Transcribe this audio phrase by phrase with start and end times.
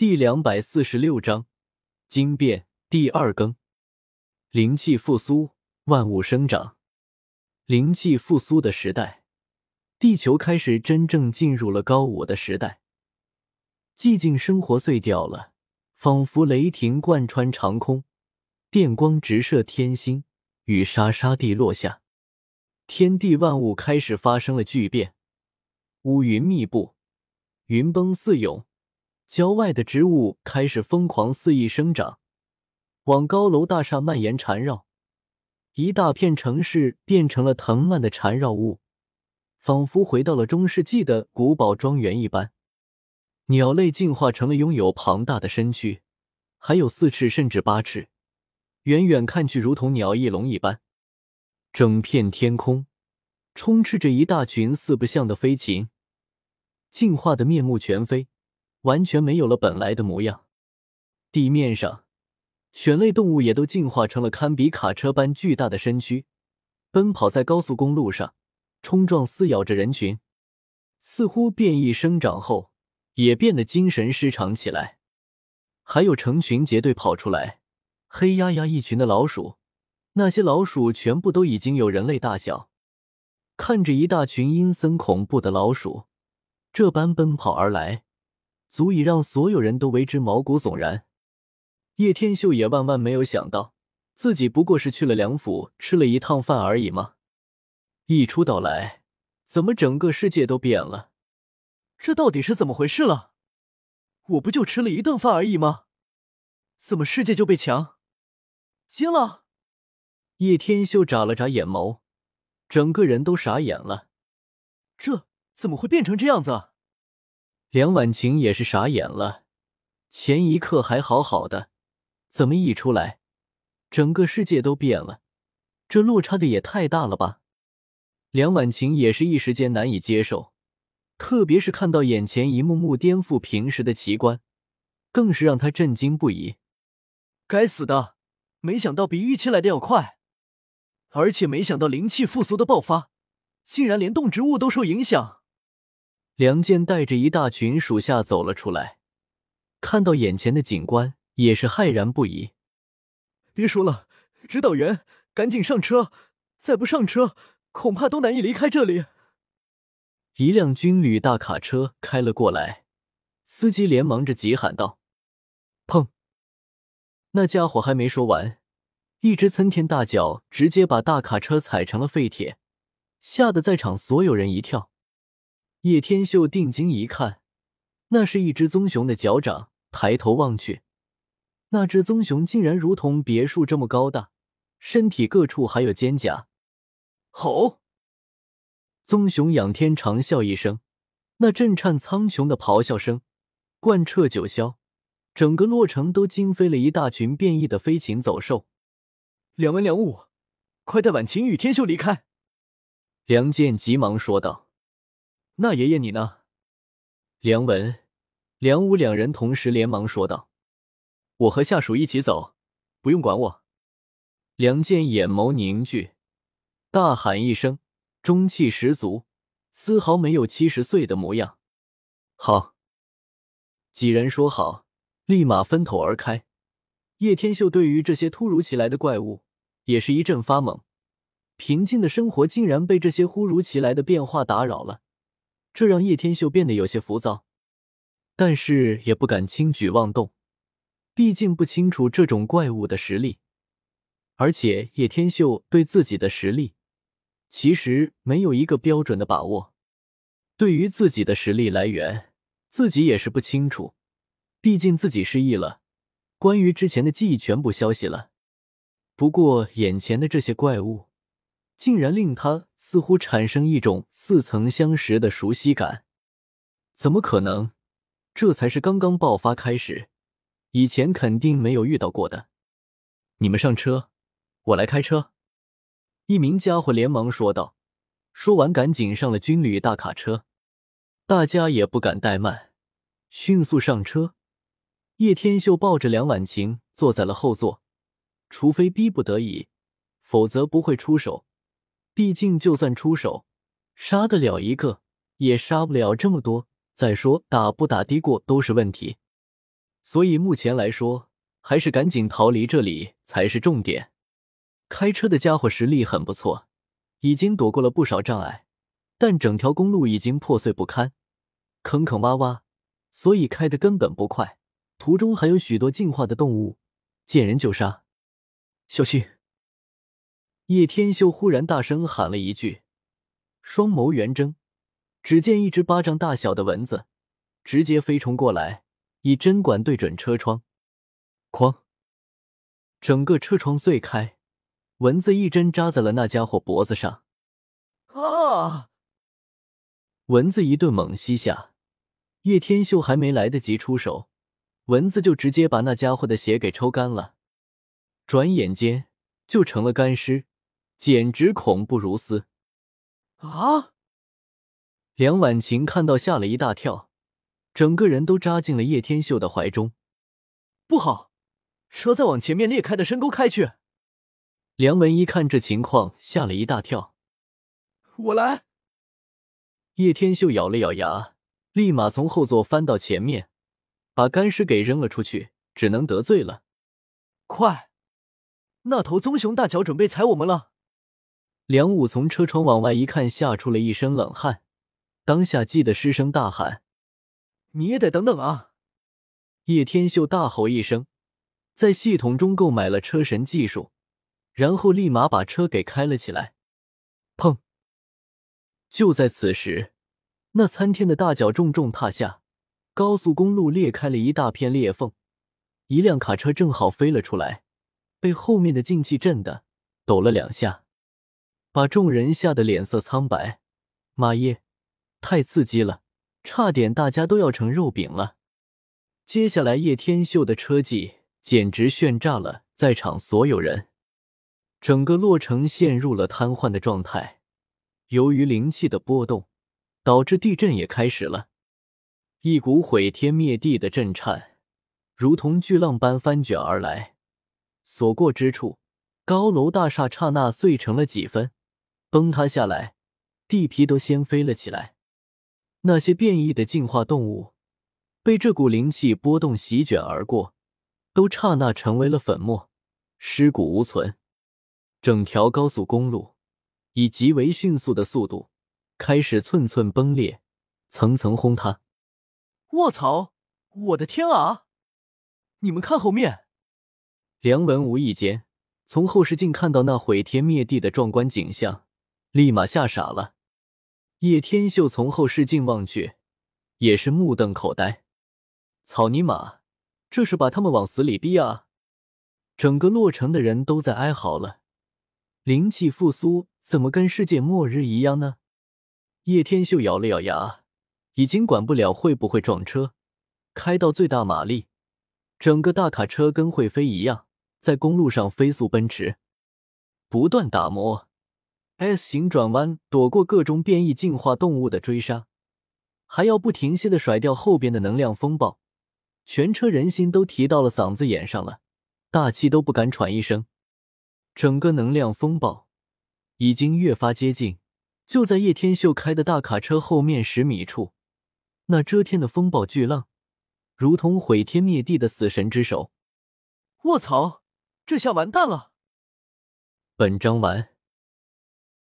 [0.00, 1.44] 第两百四十六章
[2.08, 3.54] 惊变第二更。
[4.50, 5.50] 灵气复苏，
[5.84, 6.78] 万物生长。
[7.66, 9.24] 灵气复苏的时代，
[9.98, 12.80] 地球开始真正进入了高武的时代。
[13.94, 15.52] 寂静生活碎掉了，
[15.96, 18.04] 仿佛雷霆贯穿长空，
[18.70, 20.24] 电光直射天星，
[20.64, 22.00] 雨沙沙地落下，
[22.86, 25.14] 天地万物开始发生了巨变，
[26.04, 26.94] 乌云密布，
[27.66, 28.64] 云崩四涌。
[29.30, 32.18] 郊外的植物开始疯狂肆意生长，
[33.04, 34.86] 往高楼大厦蔓延缠绕，
[35.74, 38.80] 一大片城市变成了藤蔓的缠绕物，
[39.56, 42.50] 仿佛回到了中世纪的古堡庄园一般。
[43.46, 46.02] 鸟类进化成了拥有庞大的身躯，
[46.58, 48.08] 还有四翅甚至八翅，
[48.82, 50.80] 远远看去如同鸟翼龙一般。
[51.72, 52.86] 整片天空
[53.54, 55.88] 充斥着一大群四不像的飞禽，
[56.90, 58.26] 进化的面目全非。
[58.82, 60.46] 完全没有了本来的模样。
[61.32, 62.04] 地面上，
[62.72, 66.26] 犬类动物也都进化成了堪比卡车般巨大的身躯，
[66.90, 68.34] 奔跑在高速公路上，
[68.82, 70.18] 冲撞撕咬着人群。
[70.98, 72.70] 似乎变异生长后，
[73.14, 74.98] 也变得精神失常起来。
[75.82, 77.60] 还有成群结队跑出来，
[78.06, 79.56] 黑压压一群的老鼠，
[80.12, 82.68] 那些老鼠全部都已经有人类大小。
[83.56, 86.04] 看着一大群阴森恐怖的老鼠
[86.72, 88.04] 这般奔跑而来。
[88.70, 91.04] 足以让所有人都为之毛骨悚然。
[91.96, 93.74] 叶天秀也万万没有想到，
[94.14, 97.14] 自己不过是去了梁府吃了一趟饭而已吗。
[98.06, 99.02] 一出岛来，
[99.44, 101.10] 怎么整个世界都变了？
[101.98, 103.32] 这到底是怎么回事了？
[104.28, 105.84] 我不就吃了一顿饭而已吗？
[106.76, 107.96] 怎么世界就被强
[108.86, 109.44] 惊了？
[110.38, 111.98] 叶天秀眨了眨眼眸，
[112.68, 114.08] 整个人都傻眼了。
[114.96, 116.69] 这怎么会变成这样子？
[117.70, 119.44] 梁婉晴也是傻眼了，
[120.08, 121.70] 前一刻还好好的，
[122.28, 123.20] 怎么一出来，
[123.92, 125.20] 整个世界都变了？
[125.88, 127.42] 这落差的也太大了吧！
[128.32, 130.52] 梁婉晴也是一时间难以接受，
[131.16, 134.40] 特别是看到眼前一幕幕颠覆平时的奇观，
[135.12, 136.56] 更是让他震惊不已。
[137.46, 138.16] 该死的，
[138.58, 140.18] 没想到比预期来的要快，
[141.10, 143.10] 而且没想到灵气复苏的爆发，
[143.64, 145.39] 竟然连动植物都受影响。
[146.40, 148.96] 梁健带着一大群属下走了出来，
[149.82, 152.52] 看到眼前的景观，也是骇然不已。
[153.52, 154.08] 别说了，
[154.48, 155.00] 指导员，
[155.34, 156.10] 赶紧上车！
[156.56, 157.36] 再不上车，
[157.72, 159.04] 恐怕都难以离开这里。
[160.36, 162.86] 一辆军旅大卡车开了过来，
[163.44, 164.98] 司机连忙着急喊道
[165.86, 166.08] ：“砰！”
[167.32, 168.58] 那家伙还没说完，
[169.20, 172.56] 一只参天大脚直接把大卡车踩成了废铁，
[173.20, 174.89] 吓得在场所有人一跳。
[175.82, 177.40] 叶天秀定睛一看，
[178.08, 179.70] 那是一只棕熊的脚掌。
[179.92, 180.82] 抬头望去，
[181.70, 184.30] 那只棕熊竟然如同别墅这么高大，
[184.78, 186.46] 身体各处还有肩甲。
[187.30, 187.80] 吼！
[189.04, 190.78] 棕熊仰天长啸一声，
[191.38, 193.22] 那震颤苍穹的咆哮声
[193.80, 194.76] 贯彻九霄，
[195.34, 198.68] 整个洛城都惊飞了一大群变异的飞禽走兽。
[199.56, 200.20] 两文、梁武，
[200.84, 202.22] 快带婉晴与天秀离开！
[203.26, 204.69] 梁健急忙说道。
[205.62, 206.38] 那爷爷你呢？
[207.40, 207.98] 梁文、
[208.56, 210.48] 梁武两人同时连忙说道
[211.36, 212.54] ：“我和下属一起走，
[213.02, 213.62] 不用管我。”
[214.56, 216.12] 梁健眼眸凝聚，
[216.90, 217.78] 大喊一声，
[218.22, 219.26] 中气十足，
[219.70, 221.58] 丝毫没有七十岁的模样。
[222.36, 222.74] 好，
[223.92, 224.86] 几人说好，
[225.26, 226.46] 立马分头而开。
[227.18, 229.44] 叶天秀对于这些突如其来的怪物
[229.84, 230.80] 也是一阵发懵，
[231.58, 235.02] 平静的生活竟然被这些忽如其来的变化打扰了。
[235.72, 237.44] 这让叶天秀变得有些浮躁，
[238.36, 240.32] 但是也不敢轻举妄动，
[241.14, 243.38] 毕竟不清楚这种怪物的实力，
[244.36, 246.74] 而且叶天秀对自己的实力
[247.48, 249.74] 其实没有一个标准的把握。
[250.56, 252.32] 对于自己的实力来源，
[252.68, 253.94] 自己也是不清楚，
[254.60, 255.80] 毕竟自己失忆了，
[256.38, 258.30] 关于之前的记忆全部消息了。
[259.16, 261.09] 不过眼前的这些怪物。
[261.80, 266.04] 竟然令他似乎产生一种似曾相识的熟悉感，
[266.92, 267.70] 怎么可能？
[268.34, 270.10] 这才是刚刚爆发开始，
[270.72, 272.48] 以前肯定没有遇到过的。
[273.38, 274.10] 你们上车，
[274.64, 275.30] 我来开车。
[276.26, 277.74] 一名家伙连忙说道，
[278.34, 280.44] 说完赶紧上了军旅大卡车。
[281.26, 282.72] 大家也不敢怠慢，
[283.30, 284.34] 迅速上车。
[285.16, 287.80] 叶天秀抱着梁婉晴坐在了后座，
[288.50, 289.68] 除非逼不得已，
[290.20, 291.46] 否则不会出手。
[292.20, 293.46] 毕竟，就算出手，
[293.94, 295.00] 杀得了一个，
[295.38, 296.68] 也杀不了这么多。
[296.92, 299.16] 再说，打不打的过都是问题。
[300.02, 301.30] 所以目前来说，
[301.62, 304.12] 还是赶紧逃离这里才是重点。
[304.90, 306.68] 开车的家伙实力很不错，
[307.20, 308.66] 已经躲过了不少障碍，
[309.16, 311.14] 但整条公路已经破碎不堪，
[311.82, 312.60] 坑坑洼洼，
[313.10, 314.58] 所以开的根本不快。
[314.98, 316.76] 途中还有许多进化的动物，
[317.26, 318.02] 见人就杀，
[318.88, 319.24] 小心！
[320.70, 322.82] 叶天秀忽然大声喊了一句，
[323.60, 324.54] 双眸圆睁，
[325.20, 327.06] 只见一只巴掌大小的蚊子
[327.64, 328.84] 直接飞冲过来，
[329.22, 330.62] 以针管对准车窗，
[331.50, 331.78] 哐！
[333.00, 334.36] 整个车窗碎开，
[334.98, 337.24] 蚊子一针扎在了那家伙脖子上。
[338.06, 338.90] 啊！
[340.26, 341.72] 蚊子一顿猛吸下，
[342.42, 344.28] 叶天秀还没来得及出手。
[344.84, 347.34] 蚊子就直接把那家伙的血给抽干了，
[348.24, 349.08] 转眼间
[349.48, 350.44] 就成了干尸，
[351.00, 352.44] 简直恐怖如斯。
[353.38, 353.94] 啊！
[355.14, 357.08] 梁婉晴看到吓了一大跳，
[357.72, 359.92] 整个人都扎进了叶天秀的怀中。
[360.86, 361.30] 不好，
[361.88, 363.72] 车在往前面裂开的深沟开去。
[364.76, 367.14] 梁文一看这情况，吓了一大跳。
[368.16, 368.66] 我来。
[369.94, 371.34] 叶天秀咬了咬牙，
[371.72, 373.48] 立马从后座翻到前面。
[374.12, 376.62] 把干尸给扔了出去，只能得罪了。
[377.46, 377.88] 快，
[378.82, 380.69] 那头棕熊大脚准备踩我们了！
[381.70, 384.60] 梁武从车窗往外一看，吓出了一身冷汗，
[385.24, 386.82] 当下气得失声大喊
[387.78, 388.72] ：“你也得等等啊！”
[389.66, 391.06] 叶天秀大吼一声，
[391.76, 393.92] 在系统中购买了车神技术，
[394.52, 396.54] 然后立马把车给开了起来。
[397.36, 397.58] 砰！
[398.88, 399.92] 就在此时，
[400.54, 402.40] 那参天的大脚重重踏下。
[402.94, 405.12] 高速公路裂开了一大片裂缝，
[405.86, 407.62] 一辆卡车正好飞了出来，
[408.18, 409.62] 被后面的进气震的
[410.04, 410.82] 抖了两下，
[411.72, 413.60] 把众人吓得脸色苍白。
[414.14, 414.62] 妈耶，
[415.20, 416.02] 太刺激了，
[416.42, 418.36] 差点大家都要成肉饼了。
[419.24, 423.88] 接下来叶天秀的车技简直炫炸了在场所有人，
[424.80, 427.40] 整个洛城陷入了瘫痪的状态。
[428.08, 429.48] 由于灵气的波动，
[430.02, 431.48] 导致地震也开始了。
[432.40, 434.56] 一股毁天灭地的震颤，
[435.14, 437.14] 如同巨浪般翻卷而来，
[437.84, 438.78] 所过之处，
[439.24, 441.52] 高楼大厦刹那碎成了几分，
[442.10, 442.96] 崩塌下来，
[443.46, 444.96] 地皮都掀飞了起来。
[445.82, 447.54] 那些变异的进化动物
[448.22, 450.52] 被这股灵气波动席卷而过，
[451.14, 452.68] 都刹那成为了粉末，
[453.16, 454.16] 尸骨无存。
[455.00, 456.34] 整条高速公路
[456.94, 458.50] 以极为迅速的速度
[458.98, 460.42] 开始寸寸崩裂，
[460.88, 461.80] 层层轰塌。
[462.72, 463.32] 卧槽！
[463.70, 464.64] 我的天啊！
[465.60, 466.40] 你们看后面。
[467.40, 468.44] 梁文无意间
[468.84, 471.86] 从后视镜看到那毁天灭地的壮观景象，
[472.32, 473.34] 立马吓傻了。
[474.20, 476.14] 叶天秀从后视镜望去，
[476.78, 478.04] 也是目瞪口呆。
[478.84, 479.60] 草泥马，
[480.10, 481.66] 这是把他们往死里逼啊！
[482.56, 484.60] 整个洛城的人都在哀嚎了。
[485.42, 488.36] 灵气复苏怎么跟世界末日一样呢？
[489.24, 490.60] 叶天秀咬了咬牙。
[491.14, 492.94] 已经管不了会不会撞车，
[493.52, 494.68] 开到最大马力，
[495.38, 497.26] 整个大卡车跟会飞一样
[497.58, 499.16] 在公路上飞速奔驰，
[500.08, 501.09] 不断打磨
[501.80, 505.26] S 型转弯，躲过各种变异进化动物的追杀，
[506.04, 508.60] 还要不停歇的甩掉后边的能量风暴，
[509.24, 511.60] 全车人心都提到了嗓子眼上了，
[512.10, 513.46] 大气都不敢喘一声。
[514.34, 515.66] 整个能量风暴
[516.36, 517.58] 已经越发接近，
[518.06, 520.92] 就在叶天秀开的大卡车后面十米处。
[521.68, 523.08] 那遮天的风暴巨浪，
[523.74, 525.90] 如同毁天灭地的死神之手。
[526.82, 527.40] 卧槽，
[527.86, 528.72] 这下完蛋了！
[529.96, 530.69] 本章完。